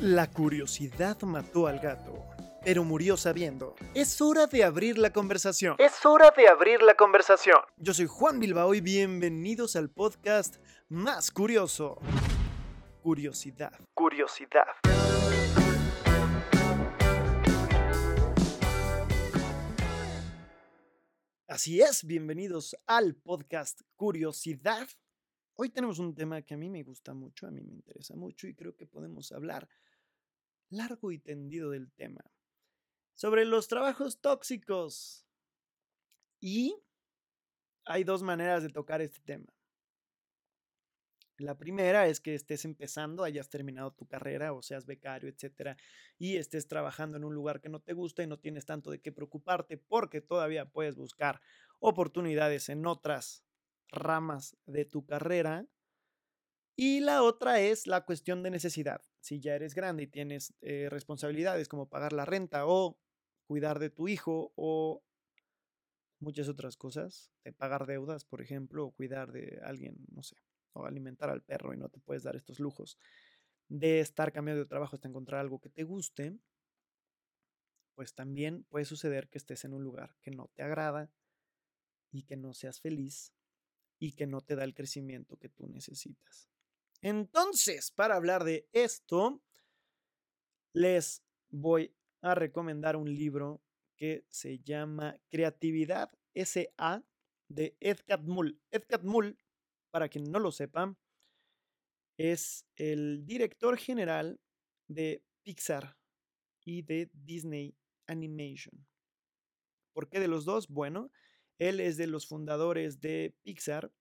[0.00, 2.24] La curiosidad mató al gato,
[2.64, 3.74] pero murió sabiendo.
[3.94, 5.74] Es hora de abrir la conversación.
[5.80, 7.58] Es hora de abrir la conversación.
[7.78, 10.58] Yo soy Juan Bilbao y bienvenidos al podcast
[10.88, 11.98] más curioso.
[13.02, 13.72] Curiosidad.
[13.92, 14.68] Curiosidad.
[21.48, 24.86] Así es, bienvenidos al podcast Curiosidad.
[25.56, 28.46] Hoy tenemos un tema que a mí me gusta mucho, a mí me interesa mucho
[28.46, 29.68] y creo que podemos hablar
[30.70, 32.24] largo y tendido del tema.
[33.14, 35.26] Sobre los trabajos tóxicos.
[36.40, 36.76] Y
[37.84, 39.52] hay dos maneras de tocar este tema.
[41.38, 45.76] La primera es que estés empezando, hayas terminado tu carrera o seas becario, etcétera,
[46.18, 49.00] y estés trabajando en un lugar que no te gusta y no tienes tanto de
[49.00, 51.40] qué preocuparte porque todavía puedes buscar
[51.78, 53.44] oportunidades en otras
[53.88, 55.66] ramas de tu carrera.
[56.74, 60.88] Y la otra es la cuestión de necesidad si ya eres grande y tienes eh,
[60.88, 62.98] responsabilidades como pagar la renta o
[63.46, 65.02] cuidar de tu hijo o
[66.18, 70.36] muchas otras cosas, de pagar deudas, por ejemplo, o cuidar de alguien, no sé,
[70.72, 72.98] o alimentar al perro y no te puedes dar estos lujos,
[73.68, 76.34] de estar cambiando de trabajo hasta encontrar algo que te guste,
[77.94, 81.10] pues también puede suceder que estés en un lugar que no te agrada
[82.10, 83.34] y que no seas feliz
[83.98, 86.48] y que no te da el crecimiento que tú necesitas.
[87.02, 89.40] Entonces, para hablar de esto,
[90.72, 93.62] les voy a recomendar un libro
[93.96, 97.02] que se llama Creatividad S.A.
[97.48, 98.60] de Ed Catmull.
[98.70, 99.36] Ed Catmull,
[99.90, 100.96] para quien no lo sepa,
[102.16, 104.40] es el director general
[104.88, 105.96] de Pixar
[106.64, 108.86] y de Disney Animation.
[109.92, 110.68] ¿Por qué de los dos?
[110.68, 111.10] Bueno,
[111.58, 113.92] él es de los fundadores de Pixar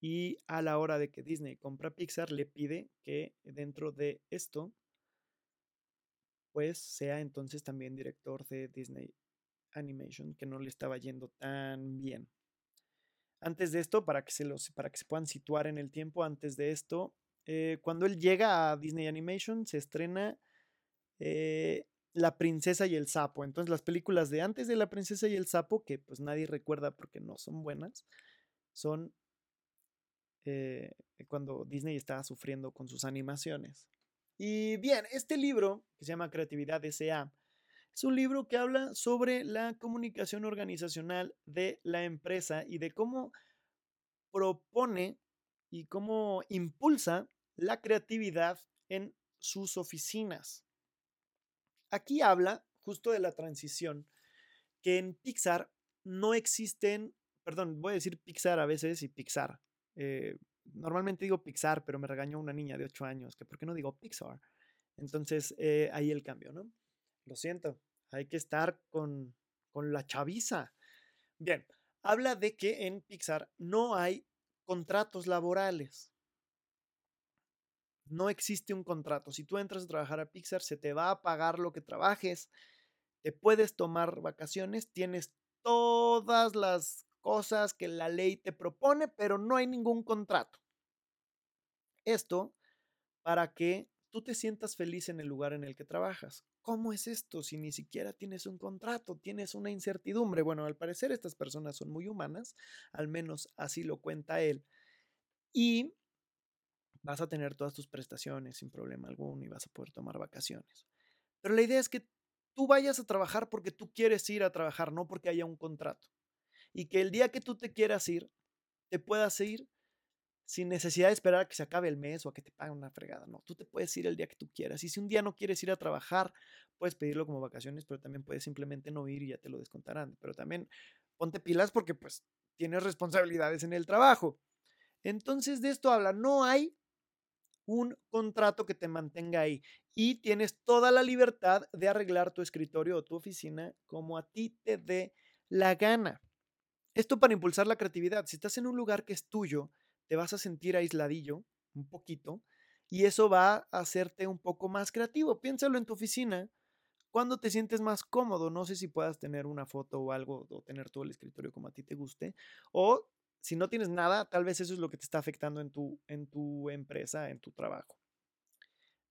[0.00, 4.72] y a la hora de que Disney compra Pixar, le pide que dentro de esto,
[6.52, 9.14] pues sea entonces también director de Disney
[9.72, 12.28] Animation, que no le estaba yendo tan bien.
[13.40, 16.24] Antes de esto, para que se, los, para que se puedan situar en el tiempo,
[16.24, 17.14] antes de esto,
[17.46, 20.38] eh, cuando él llega a Disney Animation, se estrena
[21.18, 23.44] eh, La Princesa y el Sapo.
[23.44, 26.90] Entonces, las películas de antes de La Princesa y el Sapo, que pues nadie recuerda
[26.90, 28.04] porque no son buenas,
[28.72, 29.12] son
[30.44, 30.92] eh,
[31.28, 33.88] cuando Disney estaba sufriendo con sus animaciones.
[34.38, 37.32] Y bien, este libro, que se llama Creatividad S.A.,
[37.94, 43.32] es un libro que habla sobre la comunicación organizacional de la empresa y de cómo
[44.30, 45.18] propone
[45.70, 48.58] y cómo impulsa la creatividad
[48.88, 50.64] en sus oficinas.
[51.90, 54.08] Aquí habla justo de la transición,
[54.82, 55.70] que en Pixar
[56.04, 57.14] no existen,
[57.44, 59.60] perdón, voy a decir Pixar a veces y Pixar,
[60.02, 60.38] eh,
[60.72, 63.74] normalmente digo Pixar, pero me regañó una niña de 8 años, que por qué no
[63.74, 64.40] digo Pixar.
[64.96, 66.70] Entonces, eh, ahí el cambio, ¿no?
[67.26, 67.78] Lo siento,
[68.10, 69.34] hay que estar con,
[69.72, 70.72] con la chaviza.
[71.38, 71.66] Bien,
[72.02, 74.26] habla de que en Pixar no hay
[74.64, 76.14] contratos laborales.
[78.06, 79.32] No existe un contrato.
[79.32, 82.48] Si tú entras a trabajar a Pixar, se te va a pagar lo que trabajes.
[83.22, 89.56] Te puedes tomar vacaciones, tienes todas las cosas que la ley te propone, pero no
[89.56, 90.58] hay ningún contrato.
[92.04, 92.54] Esto
[93.22, 96.44] para que tú te sientas feliz en el lugar en el que trabajas.
[96.62, 100.42] ¿Cómo es esto si ni siquiera tienes un contrato, tienes una incertidumbre?
[100.42, 102.56] Bueno, al parecer estas personas son muy humanas,
[102.92, 104.64] al menos así lo cuenta él.
[105.52, 105.94] Y
[107.02, 110.86] vas a tener todas tus prestaciones sin problema alguno y vas a poder tomar vacaciones.
[111.40, 112.06] Pero la idea es que
[112.54, 116.08] tú vayas a trabajar porque tú quieres ir a trabajar, no porque haya un contrato
[116.72, 118.30] y que el día que tú te quieras ir,
[118.90, 119.68] te puedas ir
[120.50, 122.76] sin necesidad de esperar a que se acabe el mes o a que te paguen
[122.76, 123.24] una fregada.
[123.28, 124.82] No, tú te puedes ir el día que tú quieras.
[124.82, 126.32] Y si un día no quieres ir a trabajar,
[126.76, 130.16] puedes pedirlo como vacaciones, pero también puedes simplemente no ir y ya te lo descontarán.
[130.20, 130.68] Pero también
[131.16, 132.24] ponte pilas porque pues
[132.56, 134.40] tienes responsabilidades en el trabajo.
[135.04, 136.76] Entonces de esto habla, no hay
[137.66, 139.62] un contrato que te mantenga ahí
[139.94, 144.58] y tienes toda la libertad de arreglar tu escritorio o tu oficina como a ti
[144.64, 145.14] te dé
[145.48, 146.20] la gana.
[146.94, 148.26] Esto para impulsar la creatividad.
[148.26, 149.70] Si estás en un lugar que es tuyo,
[150.08, 151.44] te vas a sentir aisladillo
[151.74, 152.42] un poquito
[152.88, 155.40] y eso va a hacerte un poco más creativo.
[155.40, 156.48] Piénsalo en tu oficina.
[157.12, 160.62] Cuando te sientes más cómodo, no sé si puedas tener una foto o algo o
[160.62, 162.34] tener todo el escritorio como a ti te guste.
[162.72, 163.08] O
[163.40, 166.00] si no tienes nada, tal vez eso es lo que te está afectando en tu,
[166.06, 167.96] en tu empresa, en tu trabajo.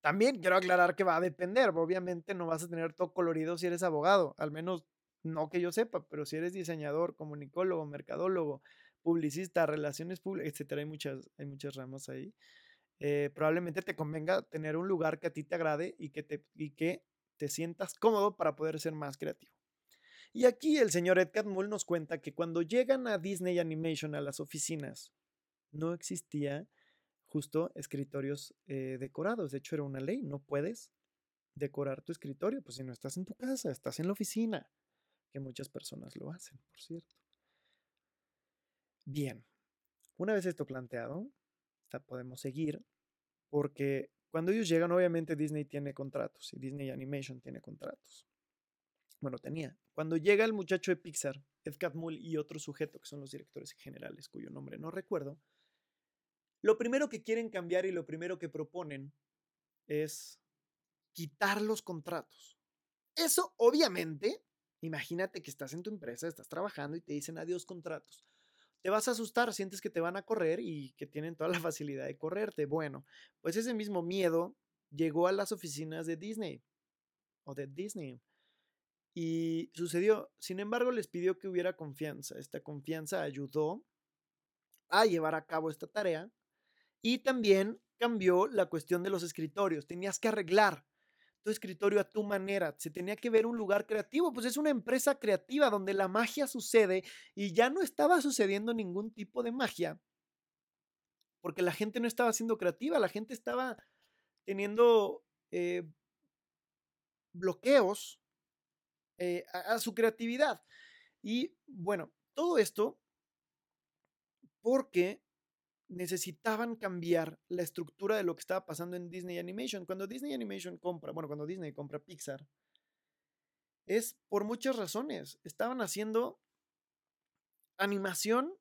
[0.02, 1.70] También quiero aclarar que va a depender.
[1.70, 4.34] Obviamente no vas a tener todo colorido si eres abogado.
[4.38, 4.86] Al menos
[5.24, 8.62] no que yo sepa, pero si eres diseñador, comunicólogo, mercadólogo,
[9.02, 12.34] publicista, relaciones públicas, etcétera, hay muchas, hay muchas ramas ahí.
[13.00, 16.46] eh, probablemente te convenga tener un lugar que a ti te agrade y que te,
[16.56, 17.04] y que
[17.38, 19.54] te sientas cómodo para poder ser más creativo.
[20.34, 24.22] Y aquí el señor Ed Catmull nos cuenta que cuando llegan a Disney Animation a
[24.22, 25.12] las oficinas,
[25.72, 26.68] no existía
[27.26, 29.52] justo escritorios eh, decorados.
[29.52, 30.92] De hecho, era una ley, no puedes
[31.56, 34.70] decorar tu escritorio, pues si no estás en tu casa, estás en la oficina,
[35.30, 37.16] que muchas personas lo hacen, por cierto.
[39.06, 39.44] Bien,
[40.18, 41.32] una vez esto planteado,
[41.98, 42.86] podemos seguir,
[43.50, 48.28] porque cuando ellos llegan, obviamente Disney tiene contratos y Disney Animation tiene contratos.
[49.20, 49.76] Bueno, tenía.
[49.94, 53.72] Cuando llega el muchacho de Pixar, Ed Catmull y otro sujeto, que son los directores
[53.74, 55.40] generales, cuyo nombre no recuerdo,
[56.62, 59.14] lo primero que quieren cambiar y lo primero que proponen
[59.88, 60.40] es
[61.14, 62.58] quitar los contratos.
[63.16, 64.44] Eso, obviamente,
[64.82, 68.24] imagínate que estás en tu empresa, estás trabajando y te dicen adiós contratos
[68.82, 71.60] te vas a asustar, sientes que te van a correr y que tienen toda la
[71.72, 72.66] facilidad de correrte.
[72.66, 73.06] Bueno,
[73.42, 74.56] pues ese mismo miedo
[74.92, 76.64] llegó a las oficinas de Disney
[77.44, 78.22] o de Disney.
[79.14, 82.38] Y sucedió, sin embargo, les pidió que hubiera confianza.
[82.40, 83.84] Esta confianza ayudó
[84.88, 86.32] a llevar a cabo esta tarea
[87.02, 89.88] y también cambió la cuestión de los escritorios.
[89.88, 90.86] Tenías que arreglar
[91.44, 92.76] tu escritorio a tu manera.
[92.78, 96.48] Se tenía que ver un lugar creativo, pues es una empresa creativa donde la magia
[96.48, 97.04] sucede
[97.36, 100.00] y ya no estaba sucediendo ningún tipo de magia
[101.42, 103.78] porque la gente no estaba siendo creativa, la gente estaba
[104.46, 105.84] teniendo eh,
[107.34, 108.22] bloqueos
[109.18, 110.64] eh, a su creatividad.
[111.22, 113.00] Y bueno, todo esto
[114.62, 115.24] porque
[115.90, 119.86] necesitaban cambiar la estructura de lo que estaba pasando en Disney Animation.
[119.86, 122.48] Cuando Disney Animation compra, bueno, cuando Disney compra Pixar,
[123.86, 125.40] es por muchas razones.
[125.44, 126.40] Estaban haciendo
[127.78, 128.54] animación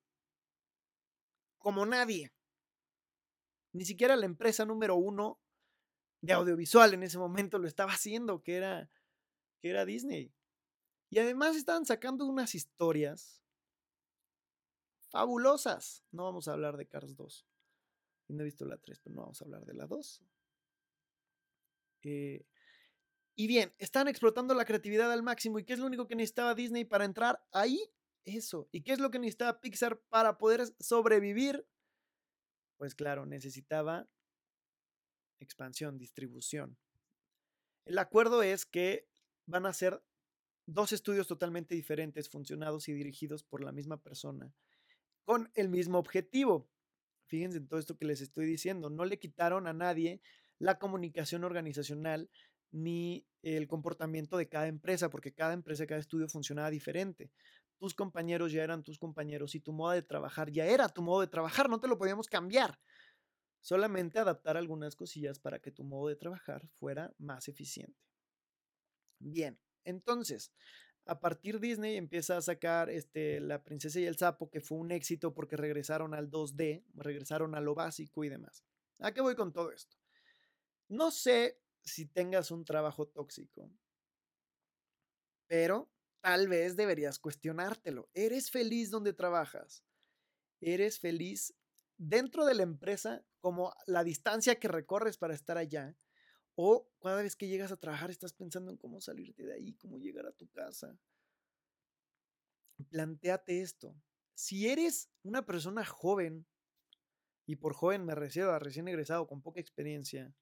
[1.59, 2.33] como nadie.
[3.73, 5.39] Ni siquiera la empresa número uno
[6.23, 8.91] de audiovisual en ese momento lo estaba haciendo, que era,
[9.61, 10.33] que era Disney.
[11.11, 13.43] Y además estaban sacando unas historias
[15.09, 16.05] fabulosas.
[16.13, 17.47] No vamos a hablar de Cars 2.
[18.29, 20.23] No he visto la 3, pero no vamos a hablar de la 2.
[22.05, 22.47] Eh,
[23.35, 25.59] y bien, están explotando la creatividad al máximo.
[25.59, 27.81] ¿Y qué es lo único que necesitaba Disney para entrar ahí?
[28.25, 28.69] Eso.
[28.73, 31.67] ¿Y qué es lo que necesitaba Pixar para poder sobrevivir?
[32.77, 34.09] Pues claro, necesitaba
[35.41, 36.77] expansión, distribución.
[37.85, 39.09] El acuerdo es que
[39.47, 40.03] van a ser
[40.67, 44.53] dos estudios totalmente diferentes, funcionados y dirigidos por la misma persona
[45.29, 46.71] con el mismo objetivo.
[47.27, 48.89] Fíjense en todo esto que les estoy diciendo.
[48.89, 50.23] No le quitaron a nadie
[50.59, 52.31] la comunicación organizacional
[52.71, 57.31] ni el comportamiento de cada empresa, porque cada empresa, cada estudio funcionaba diferente.
[57.77, 61.21] Tus compañeros ya eran tus compañeros y tu modo de trabajar ya era tu modo
[61.21, 62.79] de trabajar, no te lo podíamos cambiar.
[63.61, 68.01] Solamente adaptar algunas cosillas para que tu modo de trabajar fuera más eficiente.
[69.21, 70.53] Bien, entonces,
[71.09, 74.93] a partir Disney empieza a sacar este, La Princesa y el Sapo, que fue un
[74.93, 78.63] éxito porque regresaron al 2D, regresaron a lo básico y demás.
[78.99, 79.97] ¿A qué voy con todo esto?
[80.89, 83.71] No sé si tengas un trabajo tóxico,
[85.47, 85.91] pero
[86.21, 88.11] tal vez deberías cuestionártelo.
[88.13, 89.83] ¿Eres feliz donde trabajas?
[90.61, 91.55] ¿Eres feliz
[91.97, 95.97] dentro de la empresa como la distancia que recorres para estar allá?
[96.61, 99.97] O cada vez que llegas a trabajar estás pensando en cómo salirte de ahí, cómo
[99.97, 100.99] llegar a tu casa.
[102.91, 103.95] Plantéate esto.
[104.35, 106.49] Si eres una persona joven,
[107.47, 110.35] y por joven me refiero a recién egresado con poca experiencia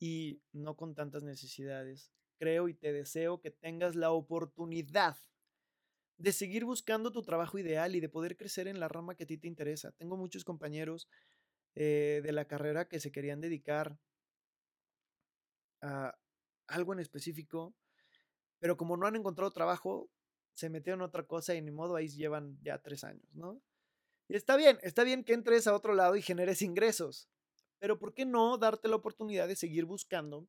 [0.00, 5.16] y no con tantas necesidades, creo y te deseo que tengas la oportunidad
[6.16, 9.28] de seguir buscando tu trabajo ideal y de poder crecer en la rama que a
[9.28, 9.92] ti te interesa.
[9.92, 11.08] Tengo muchos compañeros
[11.76, 14.00] eh, de la carrera que se querían dedicar
[15.82, 16.16] a
[16.66, 17.74] algo en específico,
[18.58, 20.10] pero como no han encontrado trabajo,
[20.54, 23.62] se metieron en otra cosa y ni modo, ahí llevan ya tres años, ¿no?
[24.28, 27.28] Y está bien, está bien que entres a otro lado y generes ingresos,
[27.78, 30.48] pero ¿por qué no darte la oportunidad de seguir buscando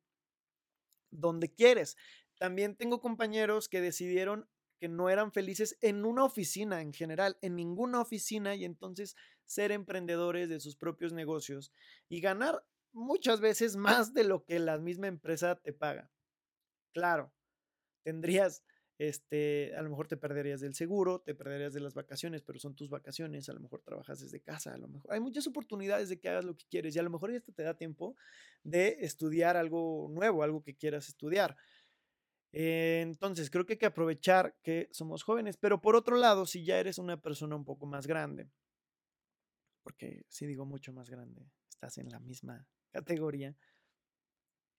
[1.10, 1.96] donde quieres?
[2.38, 4.48] También tengo compañeros que decidieron
[4.80, 9.72] que no eran felices en una oficina en general, en ninguna oficina, y entonces ser
[9.72, 11.70] emprendedores de sus propios negocios
[12.08, 16.10] y ganar muchas veces más de lo que la misma empresa te paga.
[16.92, 17.32] Claro,
[18.02, 18.64] tendrías,
[18.98, 22.74] este, a lo mejor te perderías del seguro, te perderías de las vacaciones, pero son
[22.74, 26.18] tus vacaciones, a lo mejor trabajas desde casa, a lo mejor hay muchas oportunidades de
[26.18, 28.16] que hagas lo que quieres y a lo mejor esto te da tiempo
[28.62, 31.56] de estudiar algo nuevo, algo que quieras estudiar.
[32.52, 36.80] entonces, creo que hay que aprovechar que somos jóvenes, pero por otro lado, si ya
[36.80, 38.50] eres una persona un poco más grande,
[39.82, 43.56] porque si digo mucho más grande, estás en la misma categoría.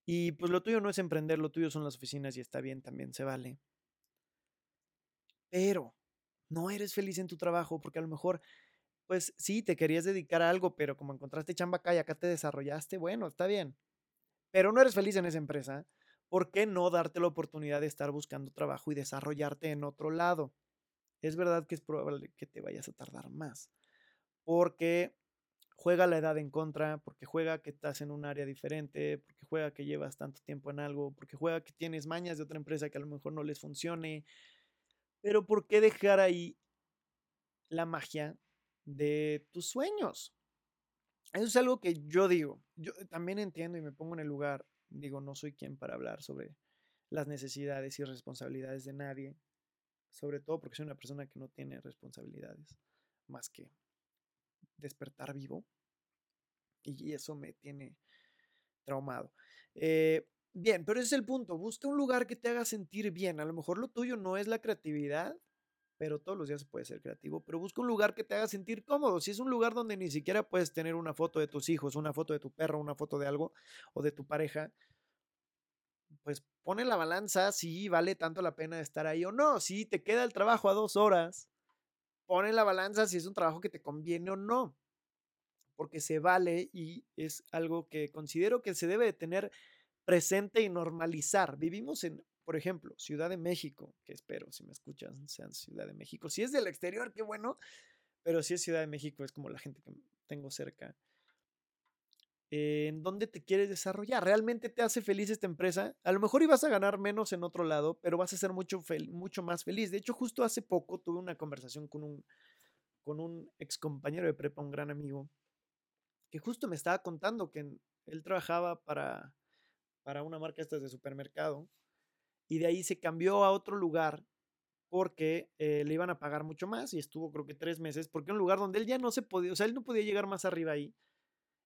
[0.05, 2.81] Y pues lo tuyo no es emprender, lo tuyo son las oficinas y está bien,
[2.83, 3.59] también se vale.
[5.49, 5.95] Pero
[6.49, 8.41] no eres feliz en tu trabajo porque a lo mejor,
[9.07, 12.27] pues sí, te querías dedicar a algo, pero como encontraste chamba acá y acá te
[12.27, 13.77] desarrollaste, bueno, está bien.
[14.51, 15.87] Pero no eres feliz en esa empresa,
[16.29, 20.55] ¿por qué no darte la oportunidad de estar buscando trabajo y desarrollarte en otro lado?
[21.21, 23.71] Es verdad que es probable que te vayas a tardar más,
[24.43, 25.17] porque
[25.81, 29.73] juega la edad en contra, porque juega que estás en un área diferente, porque juega
[29.73, 32.99] que llevas tanto tiempo en algo, porque juega que tienes mañas de otra empresa que
[32.99, 34.23] a lo mejor no les funcione,
[35.21, 36.55] pero ¿por qué dejar ahí
[37.69, 38.37] la magia
[38.85, 40.35] de tus sueños?
[41.33, 42.61] Eso es algo que yo digo.
[42.75, 44.63] Yo también entiendo y me pongo en el lugar.
[44.89, 46.55] Digo, no soy quien para hablar sobre
[47.09, 49.35] las necesidades y responsabilidades de nadie.
[50.11, 52.75] Sobre todo porque soy una persona que no tiene responsabilidades
[53.27, 53.71] más que
[54.77, 55.65] despertar vivo.
[56.83, 57.95] Y eso me tiene
[58.83, 59.31] traumado.
[59.75, 61.57] Eh, Bien, pero ese es el punto.
[61.57, 63.39] Busca un lugar que te haga sentir bien.
[63.39, 65.35] A lo mejor lo tuyo no es la creatividad,
[65.97, 67.41] pero todos los días se puede ser creativo.
[67.41, 69.21] Pero busca un lugar que te haga sentir cómodo.
[69.21, 72.11] Si es un lugar donde ni siquiera puedes tener una foto de tus hijos, una
[72.13, 73.53] foto de tu perro, una foto de algo
[73.93, 74.71] o de tu pareja,
[76.23, 79.61] pues pone la balanza si vale tanto la pena estar ahí o no.
[79.61, 81.47] Si te queda el trabajo a dos horas,
[82.25, 84.75] pone la balanza si es un trabajo que te conviene o no.
[85.75, 89.51] Porque se vale y es algo que considero que se debe de tener
[90.05, 91.57] presente y normalizar.
[91.57, 95.93] Vivimos en, por ejemplo, Ciudad de México, que espero, si me escuchan, sean Ciudad de
[95.93, 96.29] México.
[96.29, 97.57] Si es del exterior, qué bueno,
[98.23, 99.93] pero si es Ciudad de México, es como la gente que
[100.27, 100.95] tengo cerca.
[102.53, 104.25] ¿En dónde te quieres desarrollar?
[104.25, 105.95] ¿Realmente te hace feliz esta empresa?
[106.03, 108.83] A lo mejor ibas a ganar menos en otro lado, pero vas a ser mucho,
[109.09, 109.89] mucho más feliz.
[109.89, 112.25] De hecho, justo hace poco tuve una conversación con un,
[113.05, 115.29] con un ex compañero de prepa, un gran amigo,
[116.29, 117.77] que justo me estaba contando que
[118.07, 119.33] él trabajaba para,
[120.03, 121.69] para una marca esta de supermercado
[122.49, 124.25] y de ahí se cambió a otro lugar
[124.89, 128.33] porque eh, le iban a pagar mucho más y estuvo creo que tres meses porque
[128.33, 130.43] un lugar donde él ya no se podía, o sea, él no podía llegar más
[130.43, 130.93] arriba ahí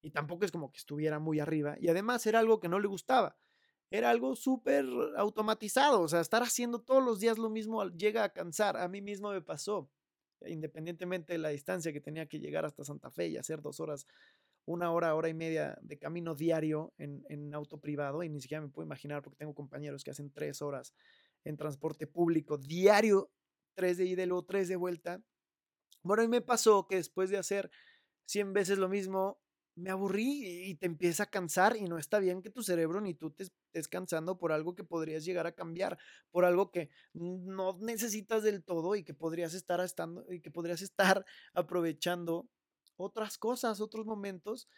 [0.06, 2.88] y tampoco es como que estuviera muy arriba y además era algo que no le
[2.88, 3.40] gustaba.
[3.90, 4.86] Era algo súper
[5.18, 8.78] automatizado, o sea, estar haciendo todos los días lo mismo llega a cansar.
[8.78, 9.90] A mí mismo me pasó,
[10.46, 14.06] independientemente de la distancia que tenía que llegar hasta Santa Fe y hacer dos horas
[14.66, 18.70] una hora, hora y media de camino diario en, auto privado y ni siquiera me
[18.70, 20.94] puedo imaginar porque tengo compañeros que hacen tres horas
[21.44, 23.32] en transporte público diario,
[23.74, 25.24] tres de ida y luego tres de vuelta.
[26.04, 27.72] Bueno, y me pasó que después de hacer
[28.26, 29.40] 100 veces lo mismo,
[29.75, 33.13] me aburrí y te empieza a cansar y no está bien que tu cerebro ni
[33.13, 35.98] tú te estés cansando por algo que podrías llegar a cambiar,
[36.32, 40.82] por algo que no necesitas del todo y que podrías estar estando y que podrías
[40.82, 42.48] estar aprovechando
[42.98, 44.70] otras cosas, otros momentos.